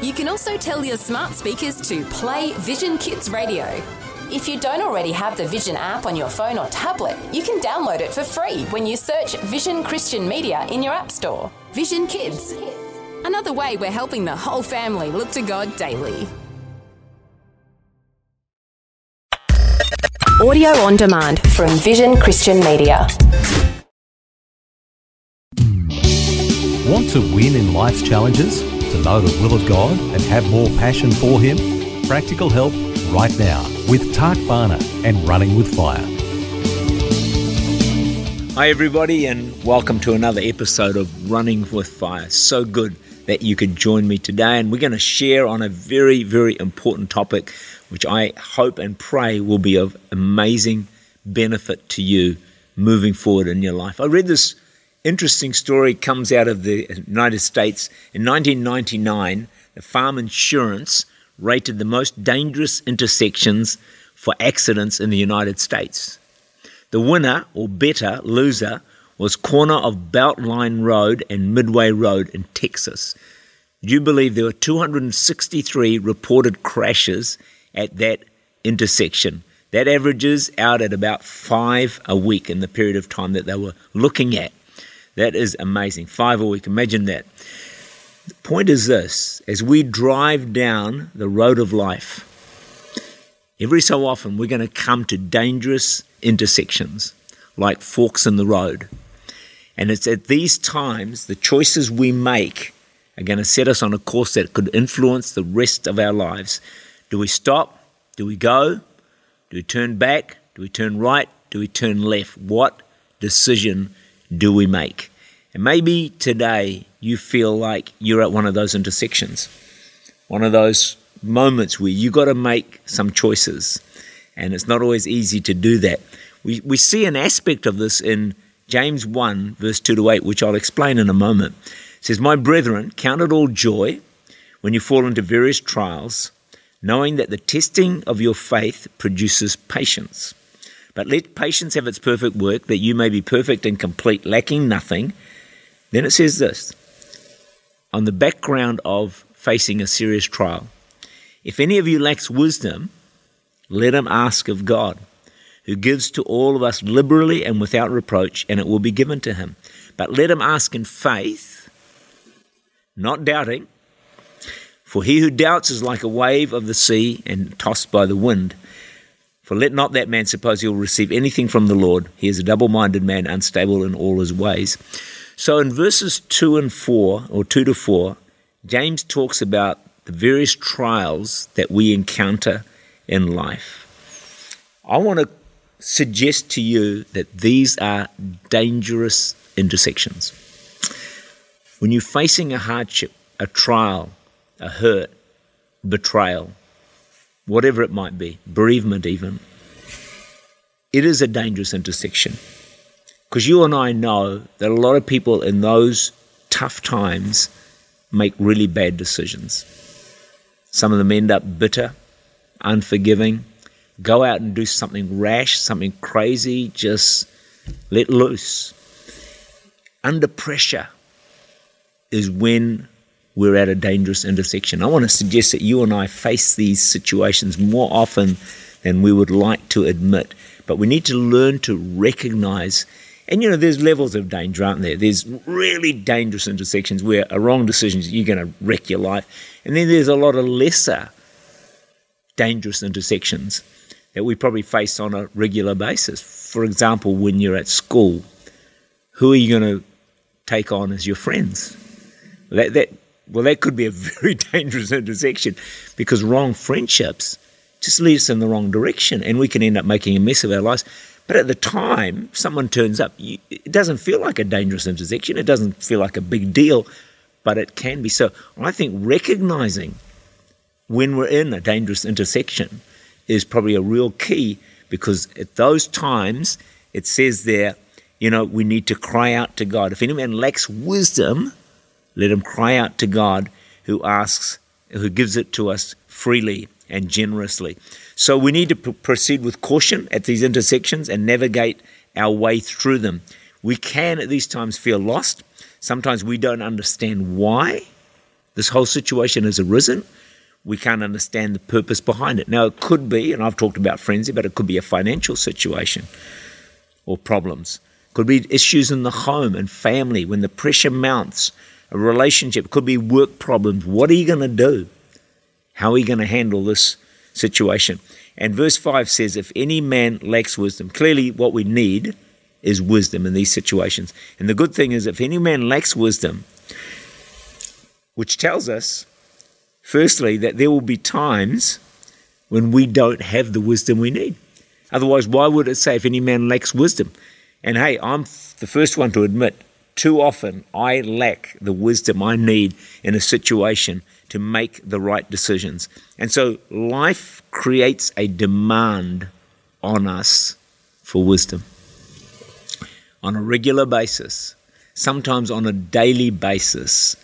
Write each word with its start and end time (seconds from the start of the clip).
You 0.00 0.12
can 0.12 0.28
also 0.28 0.56
tell 0.56 0.84
your 0.84 0.96
smart 0.96 1.34
speakers 1.34 1.80
to 1.88 2.04
play 2.04 2.52
Vision 2.58 2.98
Kids 2.98 3.28
Radio. 3.30 3.64
If 4.30 4.46
you 4.46 4.60
don't 4.60 4.80
already 4.80 5.10
have 5.10 5.36
the 5.36 5.48
Vision 5.48 5.74
app 5.74 6.06
on 6.06 6.14
your 6.14 6.28
phone 6.28 6.56
or 6.56 6.68
tablet, 6.68 7.16
you 7.32 7.42
can 7.42 7.60
download 7.60 7.98
it 8.00 8.12
for 8.12 8.22
free 8.22 8.64
when 8.66 8.86
you 8.86 8.96
search 8.96 9.36
Vision 9.46 9.82
Christian 9.82 10.28
Media 10.28 10.64
in 10.70 10.84
your 10.84 10.92
App 10.92 11.10
Store. 11.10 11.50
Vision 11.72 12.06
Kids. 12.06 12.54
Another 13.24 13.52
way 13.52 13.76
we're 13.76 13.90
helping 13.90 14.24
the 14.24 14.36
whole 14.36 14.62
family 14.62 15.10
look 15.10 15.32
to 15.32 15.42
God 15.42 15.74
daily. 15.76 16.28
Audio 20.40 20.68
on 20.68 20.94
demand 20.94 21.40
from 21.40 21.70
Vision 21.70 22.16
Christian 22.16 22.60
Media. 22.60 23.08
Want 26.86 27.10
to 27.10 27.20
win 27.34 27.56
in 27.56 27.74
life's 27.74 28.02
challenges? 28.08 28.77
To 28.92 29.02
know 29.02 29.20
the 29.20 29.42
will 29.42 29.54
of 29.54 29.68
God 29.68 29.98
and 29.98 30.22
have 30.22 30.50
more 30.50 30.66
passion 30.78 31.10
for 31.12 31.38
Him? 31.38 31.58
Practical 32.06 32.48
help 32.48 32.72
right 33.12 33.38
now 33.38 33.62
with 33.86 34.14
Tak 34.14 34.38
Bhana 34.48 34.78
and 35.04 35.28
Running 35.28 35.56
with 35.56 35.76
Fire. 35.76 36.02
Hi, 38.54 38.70
everybody, 38.70 39.26
and 39.26 39.62
welcome 39.62 40.00
to 40.00 40.14
another 40.14 40.40
episode 40.42 40.96
of 40.96 41.30
Running 41.30 41.70
with 41.70 41.86
Fire. 41.86 42.30
So 42.30 42.64
good 42.64 42.96
that 43.26 43.42
you 43.42 43.56
could 43.56 43.76
join 43.76 44.08
me 44.08 44.16
today, 44.16 44.58
and 44.58 44.72
we're 44.72 44.80
going 44.80 44.92
to 44.92 44.98
share 44.98 45.46
on 45.46 45.60
a 45.60 45.68
very, 45.68 46.22
very 46.22 46.56
important 46.58 47.10
topic, 47.10 47.52
which 47.90 48.06
I 48.06 48.32
hope 48.38 48.78
and 48.78 48.98
pray 48.98 49.38
will 49.40 49.58
be 49.58 49.76
of 49.76 49.98
amazing 50.10 50.88
benefit 51.26 51.86
to 51.90 52.02
you 52.02 52.38
moving 52.74 53.12
forward 53.12 53.48
in 53.48 53.60
your 53.60 53.74
life. 53.74 54.00
I 54.00 54.06
read 54.06 54.28
this 54.28 54.54
interesting 55.08 55.54
story 55.54 55.94
comes 55.94 56.30
out 56.32 56.48
of 56.48 56.62
the 56.62 56.86
United 57.06 57.40
States 57.40 57.88
in 58.12 58.24
1999. 58.24 59.48
The 59.74 59.82
Farm 59.82 60.18
Insurance 60.18 61.06
rated 61.38 61.78
the 61.78 61.84
most 61.84 62.22
dangerous 62.22 62.82
intersections 62.86 63.78
for 64.14 64.34
accidents 64.38 65.00
in 65.00 65.10
the 65.10 65.16
United 65.16 65.58
States. 65.58 66.18
The 66.90 67.00
winner, 67.00 67.46
or 67.54 67.68
better, 67.68 68.20
loser, 68.22 68.82
was 69.16 69.34
corner 69.34 69.74
of 69.74 70.10
Beltline 70.12 70.82
Road 70.82 71.24
and 71.30 71.54
Midway 71.54 71.90
Road 71.90 72.28
in 72.30 72.44
Texas. 72.54 73.14
Do 73.82 73.92
you 73.94 74.00
believe 74.00 74.34
there 74.34 74.44
were 74.44 74.52
263 74.52 75.98
reported 75.98 76.62
crashes 76.62 77.38
at 77.74 77.96
that 77.96 78.24
intersection? 78.64 79.42
That 79.70 79.88
averages 79.88 80.50
out 80.58 80.82
at 80.82 80.92
about 80.92 81.22
five 81.22 82.00
a 82.06 82.16
week 82.16 82.50
in 82.50 82.60
the 82.60 82.68
period 82.68 82.96
of 82.96 83.08
time 83.08 83.32
that 83.34 83.46
they 83.46 83.54
were 83.54 83.74
looking 83.94 84.36
at. 84.36 84.52
That 85.18 85.34
is 85.34 85.56
amazing. 85.58 86.06
Five 86.06 86.40
a 86.40 86.46
week. 86.46 86.68
Imagine 86.68 87.06
that. 87.06 87.26
The 88.28 88.34
point 88.44 88.68
is 88.68 88.86
this 88.86 89.42
as 89.48 89.64
we 89.64 89.82
drive 89.82 90.52
down 90.52 91.10
the 91.12 91.28
road 91.28 91.58
of 91.58 91.72
life, 91.72 92.24
every 93.58 93.80
so 93.80 94.06
often 94.06 94.36
we're 94.36 94.46
going 94.46 94.60
to 94.60 94.68
come 94.68 95.04
to 95.06 95.18
dangerous 95.18 96.04
intersections 96.22 97.14
like 97.56 97.80
forks 97.80 98.26
in 98.26 98.36
the 98.36 98.46
road. 98.46 98.88
And 99.76 99.90
it's 99.90 100.06
at 100.06 100.26
these 100.26 100.56
times 100.56 101.26
the 101.26 101.34
choices 101.34 101.90
we 101.90 102.12
make 102.12 102.72
are 103.18 103.24
going 103.24 103.38
to 103.38 103.44
set 103.44 103.66
us 103.66 103.82
on 103.82 103.92
a 103.92 103.98
course 103.98 104.34
that 104.34 104.52
could 104.52 104.72
influence 104.72 105.32
the 105.32 105.42
rest 105.42 105.88
of 105.88 105.98
our 105.98 106.12
lives. 106.12 106.60
Do 107.10 107.18
we 107.18 107.26
stop? 107.26 107.82
Do 108.14 108.24
we 108.24 108.36
go? 108.36 108.76
Do 108.76 109.56
we 109.56 109.64
turn 109.64 109.96
back? 109.96 110.36
Do 110.54 110.62
we 110.62 110.68
turn 110.68 111.00
right? 111.00 111.28
Do 111.50 111.58
we 111.58 111.66
turn 111.66 112.02
left? 112.02 112.38
What 112.38 112.82
decision 113.18 113.96
do 114.36 114.52
we 114.52 114.66
make? 114.66 115.10
And 115.54 115.64
maybe 115.64 116.10
today 116.18 116.86
you 117.00 117.16
feel 117.16 117.56
like 117.56 117.92
you're 117.98 118.22
at 118.22 118.32
one 118.32 118.46
of 118.46 118.54
those 118.54 118.74
intersections, 118.74 119.48
one 120.28 120.42
of 120.42 120.52
those 120.52 120.96
moments 121.22 121.80
where 121.80 121.90
you 121.90 122.10
got 122.10 122.26
to 122.26 122.34
make 122.34 122.80
some 122.86 123.10
choices. 123.10 123.80
And 124.36 124.54
it's 124.54 124.68
not 124.68 124.82
always 124.82 125.06
easy 125.06 125.40
to 125.42 125.54
do 125.54 125.78
that. 125.78 126.00
We, 126.44 126.60
we 126.60 126.76
see 126.76 127.04
an 127.04 127.16
aspect 127.16 127.66
of 127.66 127.78
this 127.78 128.00
in 128.00 128.34
James 128.68 129.06
1, 129.06 129.56
verse 129.58 129.80
2 129.80 129.96
to 129.96 130.10
8, 130.10 130.22
which 130.24 130.42
I'll 130.42 130.54
explain 130.54 130.98
in 130.98 131.08
a 131.08 131.14
moment. 131.14 131.54
It 131.64 132.04
says, 132.04 132.20
My 132.20 132.36
brethren, 132.36 132.92
count 132.96 133.22
it 133.22 133.32
all 133.32 133.48
joy 133.48 134.00
when 134.60 134.74
you 134.74 134.80
fall 134.80 135.06
into 135.06 135.22
various 135.22 135.60
trials, 135.60 136.30
knowing 136.82 137.16
that 137.16 137.30
the 137.30 137.36
testing 137.36 138.04
of 138.06 138.20
your 138.20 138.34
faith 138.34 138.86
produces 138.98 139.56
patience. 139.56 140.34
But 140.98 141.06
let 141.06 141.36
patience 141.36 141.74
have 141.74 141.86
its 141.86 142.00
perfect 142.00 142.34
work, 142.34 142.66
that 142.66 142.78
you 142.78 142.92
may 142.92 143.08
be 143.08 143.22
perfect 143.22 143.64
and 143.64 143.78
complete, 143.78 144.26
lacking 144.26 144.66
nothing. 144.66 145.12
Then 145.92 146.04
it 146.04 146.10
says 146.10 146.40
this 146.40 146.74
on 147.92 148.02
the 148.02 148.10
background 148.10 148.80
of 148.84 149.24
facing 149.32 149.80
a 149.80 149.86
serious 149.86 150.24
trial 150.24 150.66
If 151.44 151.60
any 151.60 151.78
of 151.78 151.86
you 151.86 152.00
lacks 152.00 152.28
wisdom, 152.28 152.90
let 153.68 153.94
him 153.94 154.08
ask 154.08 154.48
of 154.48 154.64
God, 154.64 154.98
who 155.66 155.76
gives 155.76 156.10
to 156.10 156.22
all 156.24 156.56
of 156.56 156.64
us 156.64 156.82
liberally 156.82 157.44
and 157.44 157.60
without 157.60 157.92
reproach, 157.92 158.44
and 158.48 158.58
it 158.58 158.66
will 158.66 158.80
be 158.80 158.90
given 158.90 159.20
to 159.20 159.34
him. 159.34 159.54
But 159.96 160.14
let 160.14 160.32
him 160.32 160.42
ask 160.42 160.74
in 160.74 160.84
faith, 160.84 161.70
not 162.96 163.24
doubting. 163.24 163.68
For 164.82 165.04
he 165.04 165.20
who 165.20 165.30
doubts 165.30 165.70
is 165.70 165.80
like 165.80 166.02
a 166.02 166.08
wave 166.08 166.52
of 166.52 166.66
the 166.66 166.74
sea 166.74 167.22
and 167.24 167.56
tossed 167.56 167.92
by 167.92 168.04
the 168.04 168.16
wind. 168.16 168.56
For 169.48 169.56
let 169.56 169.72
not 169.72 169.92
that 169.92 170.10
man 170.10 170.26
suppose 170.26 170.60
he 170.60 170.68
will 170.68 170.74
receive 170.74 171.10
anything 171.10 171.48
from 171.48 171.68
the 171.68 171.74
Lord. 171.74 172.10
He 172.18 172.28
is 172.28 172.38
a 172.38 172.42
double 172.42 172.68
minded 172.68 173.02
man, 173.02 173.26
unstable 173.26 173.82
in 173.82 173.94
all 173.94 174.20
his 174.20 174.30
ways. 174.30 174.76
So 175.36 175.56
in 175.56 175.72
verses 175.72 176.20
2 176.20 176.58
and 176.58 176.70
4, 176.70 177.24
or 177.30 177.44
2 177.44 177.64
to 177.64 177.72
4, 177.72 178.18
James 178.66 179.02
talks 179.02 179.40
about 179.40 179.78
the 180.04 180.12
various 180.12 180.54
trials 180.54 181.46
that 181.54 181.70
we 181.70 181.94
encounter 181.94 182.62
in 183.06 183.34
life. 183.34 183.86
I 184.86 184.98
want 184.98 185.20
to 185.20 185.30
suggest 185.78 186.50
to 186.50 186.60
you 186.60 187.04
that 187.14 187.32
these 187.32 187.78
are 187.78 188.08
dangerous 188.50 189.34
intersections. 189.56 190.34
When 191.78 191.90
you're 191.90 192.02
facing 192.02 192.52
a 192.52 192.58
hardship, 192.58 193.12
a 193.40 193.46
trial, 193.46 194.10
a 194.60 194.68
hurt, 194.68 195.10
betrayal, 195.88 196.50
whatever 197.48 197.82
it 197.82 197.90
might 197.90 198.16
be, 198.16 198.38
bereavement 198.46 199.06
even, 199.06 199.40
it 200.92 201.04
is 201.04 201.20
a 201.20 201.26
dangerous 201.26 201.74
intersection. 201.74 202.34
Because 203.28 203.48
you 203.48 203.64
and 203.64 203.74
I 203.74 203.92
know 203.92 204.42
that 204.58 204.70
a 204.70 204.74
lot 204.74 204.94
of 204.94 205.04
people 205.04 205.42
in 205.42 205.60
those 205.60 206.12
tough 206.50 206.80
times 206.82 207.50
make 208.12 208.34
really 208.38 208.66
bad 208.66 208.96
decisions. 208.96 209.64
Some 210.70 210.92
of 210.92 210.98
them 210.98 211.12
end 211.12 211.30
up 211.30 211.58
bitter, 211.58 211.94
unforgiving, 212.60 213.44
go 214.00 214.24
out 214.24 214.40
and 214.40 214.54
do 214.54 214.64
something 214.64 215.18
rash, 215.18 215.58
something 215.58 215.92
crazy, 216.00 216.68
just 216.68 217.28
let 217.90 218.08
loose. 218.08 218.72
Under 220.04 220.28
pressure 220.28 220.88
is 222.10 222.30
when 222.30 222.88
we're 223.38 223.54
at 223.54 223.68
a 223.68 223.74
dangerous 223.76 224.24
intersection. 224.24 224.82
I 224.82 224.86
want 224.86 225.04
to 225.04 225.08
suggest 225.08 225.52
that 225.52 225.62
you 225.62 225.84
and 225.84 225.94
I 225.94 226.08
face 226.08 226.56
these 226.56 226.82
situations 226.82 227.56
more 227.56 227.88
often 227.92 228.36
than 228.82 229.00
we 229.00 229.12
would 229.12 229.30
like 229.30 229.68
to 229.68 229.84
admit, 229.84 230.34
but 230.66 230.74
we 230.74 230.88
need 230.88 231.04
to 231.04 231.14
learn 231.14 231.60
to 231.60 231.76
recognize. 231.76 232.84
And 233.28 233.40
you 233.40 233.48
know, 233.48 233.54
there's 233.56 233.80
levels 233.80 234.16
of 234.16 234.28
danger, 234.28 234.64
aren't 234.64 234.82
there? 234.82 234.96
There's 234.96 235.24
really 235.46 235.92
dangerous 235.92 236.48
intersections 236.48 237.04
where 237.04 237.26
a 237.30 237.38
wrong 237.38 237.64
decision 237.64 238.00
you're 238.02 238.26
going 238.26 238.44
to 238.44 238.52
wreck 238.60 238.90
your 238.90 238.98
life, 238.98 239.24
and 239.64 239.76
then 239.76 239.86
there's 239.86 240.08
a 240.08 240.16
lot 240.16 240.34
of 240.34 240.44
lesser 240.44 241.08
dangerous 242.34 242.82
intersections 242.82 243.62
that 244.14 244.24
we 244.24 244.34
probably 244.34 244.62
face 244.62 244.98
on 244.98 245.14
a 245.14 245.28
regular 245.36 245.76
basis. 245.76 246.20
For 246.20 246.64
example, 246.64 247.14
when 247.14 247.38
you're 247.38 247.56
at 247.56 247.68
school, 247.68 248.20
who 249.12 249.32
are 249.32 249.36
you 249.36 249.60
going 249.60 249.78
to 249.78 249.84
take 250.46 250.72
on 250.72 250.90
as 250.90 251.06
your 251.06 251.14
friends? 251.14 251.76
That, 252.50 252.72
that, 252.72 252.90
well, 253.30 253.44
that 253.44 253.60
could 253.60 253.76
be 253.76 253.86
a 253.86 253.90
very 254.20 254.34
dangerous 254.34 254.92
intersection 254.92 255.56
because 255.96 256.22
wrong 256.22 256.54
friendships 256.54 257.38
just 257.80 258.00
lead 258.00 258.16
us 258.16 258.28
in 258.28 258.38
the 258.40 258.48
wrong 258.48 258.70
direction 258.70 259.22
and 259.22 259.38
we 259.38 259.48
can 259.48 259.62
end 259.62 259.78
up 259.78 259.84
making 259.84 260.16
a 260.16 260.20
mess 260.20 260.44
of 260.44 260.50
our 260.50 260.60
lives. 260.60 260.84
But 261.26 261.36
at 261.36 261.46
the 261.46 261.54
time 261.54 262.30
someone 262.32 262.68
turns 262.68 263.00
up, 263.00 263.12
it 263.18 263.70
doesn't 263.70 263.98
feel 263.98 264.20
like 264.20 264.38
a 264.38 264.44
dangerous 264.44 264.86
intersection. 264.86 265.36
It 265.36 265.46
doesn't 265.46 265.82
feel 265.82 266.00
like 266.00 266.16
a 266.16 266.22
big 266.22 266.52
deal, 266.52 266.86
but 267.44 267.58
it 267.58 267.76
can 267.76 268.02
be. 268.02 268.08
So 268.08 268.30
I 268.56 268.72
think 268.72 268.94
recognizing 268.96 269.94
when 270.88 271.16
we're 271.16 271.28
in 271.28 271.52
a 271.52 271.60
dangerous 271.60 272.04
intersection 272.04 272.80
is 273.28 273.44
probably 273.44 273.74
a 273.74 273.82
real 273.82 274.10
key 274.12 274.58
because 274.88 275.28
at 275.38 275.56
those 275.56 275.86
times 275.86 276.58
it 276.94 277.06
says 277.06 277.44
there, 277.44 277.76
you 278.18 278.30
know, 278.30 278.44
we 278.44 278.64
need 278.64 278.86
to 278.88 278.94
cry 278.94 279.34
out 279.34 279.56
to 279.58 279.64
God. 279.64 279.92
If 279.92 280.02
any 280.02 280.14
man 280.14 280.32
lacks 280.32 280.68
wisdom, 280.68 281.52
let 282.18 282.30
him 282.30 282.42
cry 282.42 282.76
out 282.76 282.98
to 282.98 283.06
God 283.06 283.48
who 283.84 284.04
asks, 284.04 284.58
who 284.90 285.08
gives 285.08 285.36
it 285.36 285.52
to 285.54 285.70
us 285.70 285.94
freely 286.08 286.68
and 286.90 287.08
generously. 287.08 287.78
So 288.16 288.36
we 288.36 288.52
need 288.52 288.68
to 288.70 288.76
p- 288.76 288.92
proceed 288.92 289.42
with 289.42 289.60
caution 289.60 290.08
at 290.10 290.24
these 290.24 290.42
intersections 290.42 291.08
and 291.08 291.24
navigate 291.24 291.80
our 292.16 292.32
way 292.32 292.58
through 292.58 292.98
them. 292.98 293.22
We 293.62 293.76
can 293.76 294.18
at 294.18 294.28
these 294.28 294.46
times 294.46 294.76
feel 294.76 294.98
lost. 294.98 295.44
Sometimes 295.80 296.24
we 296.24 296.38
don't 296.38 296.62
understand 296.62 297.36
why 297.36 297.82
this 298.56 298.68
whole 298.68 298.86
situation 298.86 299.44
has 299.44 299.60
arisen. 299.60 300.04
We 300.64 300.76
can't 300.76 301.04
understand 301.04 301.54
the 301.54 301.60
purpose 301.60 302.00
behind 302.00 302.40
it. 302.40 302.48
Now, 302.48 302.66
it 302.66 302.80
could 302.80 303.08
be, 303.08 303.32
and 303.32 303.42
I've 303.42 303.56
talked 303.56 303.76
about 303.76 304.00
frenzy, 304.00 304.32
but 304.32 304.44
it 304.44 304.56
could 304.56 304.66
be 304.66 304.76
a 304.76 304.82
financial 304.82 305.36
situation 305.36 306.06
or 307.06 307.16
problems. 307.16 307.78
Could 308.14 308.26
be 308.26 308.44
issues 308.50 308.90
in 308.90 309.04
the 309.04 309.12
home 309.12 309.54
and 309.54 309.70
family 309.70 310.24
when 310.24 310.40
the 310.40 310.48
pressure 310.48 310.90
mounts. 310.90 311.52
A 311.90 311.98
relationship 311.98 312.70
could 312.70 312.84
be 312.84 312.98
work 312.98 313.38
problems. 313.38 313.86
What 313.86 314.10
are 314.10 314.14
you 314.14 314.26
going 314.26 314.40
to 314.40 314.48
do? 314.48 314.88
How 315.74 315.92
are 315.92 315.98
you 315.98 316.04
going 316.04 316.18
to 316.18 316.26
handle 316.26 316.64
this 316.64 316.96
situation? 317.32 318.00
And 318.36 318.54
verse 318.54 318.76
5 318.76 319.08
says, 319.08 319.36
If 319.36 319.52
any 319.56 319.80
man 319.80 320.18
lacks 320.22 320.58
wisdom, 320.58 320.90
clearly 320.90 321.30
what 321.30 321.52
we 321.52 321.64
need 321.64 322.16
is 322.62 322.82
wisdom 322.82 323.26
in 323.26 323.34
these 323.34 323.52
situations. 323.52 324.12
And 324.38 324.48
the 324.48 324.54
good 324.54 324.74
thing 324.74 324.92
is, 324.92 325.06
if 325.06 325.20
any 325.20 325.38
man 325.38 325.68
lacks 325.68 325.94
wisdom, 325.94 326.44
which 328.14 328.36
tells 328.36 328.68
us, 328.68 329.06
firstly, 329.82 330.36
that 330.38 330.56
there 330.56 330.70
will 330.70 330.80
be 330.80 330.96
times 330.96 331.78
when 332.48 332.72
we 332.72 332.86
don't 332.86 333.22
have 333.22 333.52
the 333.52 333.60
wisdom 333.60 333.98
we 333.98 334.10
need. 334.10 334.34
Otherwise, 334.90 335.28
why 335.28 335.46
would 335.46 335.68
it 335.68 335.76
say, 335.76 335.96
if 335.96 336.04
any 336.04 336.20
man 336.20 336.48
lacks 336.48 336.74
wisdom? 336.74 337.12
And 337.62 337.76
hey, 337.76 337.98
I'm 338.00 338.22
the 338.58 338.66
first 338.66 338.96
one 338.96 339.12
to 339.12 339.22
admit, 339.22 339.60
too 339.98 340.20
often 340.20 340.64
I 340.72 341.00
lack 341.00 341.56
the 341.60 341.72
wisdom 341.72 342.22
I 342.22 342.36
need 342.36 342.74
in 343.02 343.14
a 343.14 343.20
situation 343.20 344.02
to 344.28 344.38
make 344.38 344.80
the 344.88 345.00
right 345.00 345.28
decisions. 345.28 345.88
And 346.18 346.30
so 346.30 346.58
life 346.70 347.42
creates 347.50 348.12
a 348.16 348.28
demand 348.28 349.28
on 349.82 350.06
us 350.06 350.56
for 351.02 351.24
wisdom 351.24 351.64
on 353.22 353.34
a 353.34 353.42
regular 353.42 353.84
basis, 353.84 354.54
sometimes 354.94 355.50
on 355.50 355.66
a 355.66 355.72
daily 355.72 356.30
basis. 356.30 357.16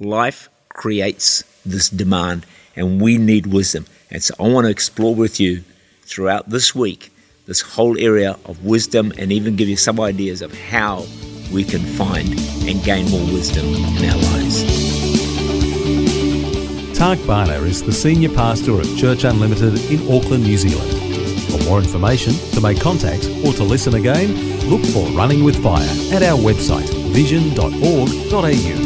Life 0.00 0.48
creates 0.70 1.44
this 1.64 1.88
demand, 1.88 2.44
and 2.74 3.00
we 3.00 3.16
need 3.16 3.46
wisdom. 3.46 3.86
And 4.10 4.22
so 4.22 4.34
I 4.40 4.48
want 4.48 4.64
to 4.64 4.70
explore 4.70 5.14
with 5.14 5.38
you 5.38 5.62
throughout 6.02 6.50
this 6.50 6.74
week 6.74 7.12
this 7.46 7.60
whole 7.60 7.96
area 7.98 8.36
of 8.44 8.64
wisdom 8.64 9.12
and 9.18 9.30
even 9.30 9.54
give 9.54 9.68
you 9.68 9.76
some 9.76 10.00
ideas 10.00 10.42
of 10.42 10.52
how 10.52 11.06
we 11.52 11.64
can 11.64 11.80
find 11.80 12.28
and 12.68 12.82
gain 12.84 13.10
more 13.10 13.24
wisdom 13.32 13.66
in 13.66 14.10
our 14.10 14.16
lives. 14.32 14.64
Tak 16.96 17.18
Bhana 17.26 17.62
is 17.64 17.82
the 17.82 17.92
Senior 17.92 18.30
Pastor 18.30 18.80
of 18.80 18.96
Church 18.96 19.24
Unlimited 19.24 19.78
in 19.90 20.00
Auckland, 20.10 20.44
New 20.44 20.56
Zealand. 20.56 20.90
For 21.50 21.62
more 21.64 21.78
information, 21.78 22.32
to 22.52 22.60
make 22.60 22.80
contact, 22.80 23.26
or 23.44 23.52
to 23.52 23.64
listen 23.64 23.94
again, 23.94 24.34
look 24.68 24.84
for 24.86 25.06
Running 25.10 25.44
with 25.44 25.62
Fire 25.62 25.88
at 26.12 26.22
our 26.22 26.38
website 26.38 26.88
vision.org.au. 27.12 28.85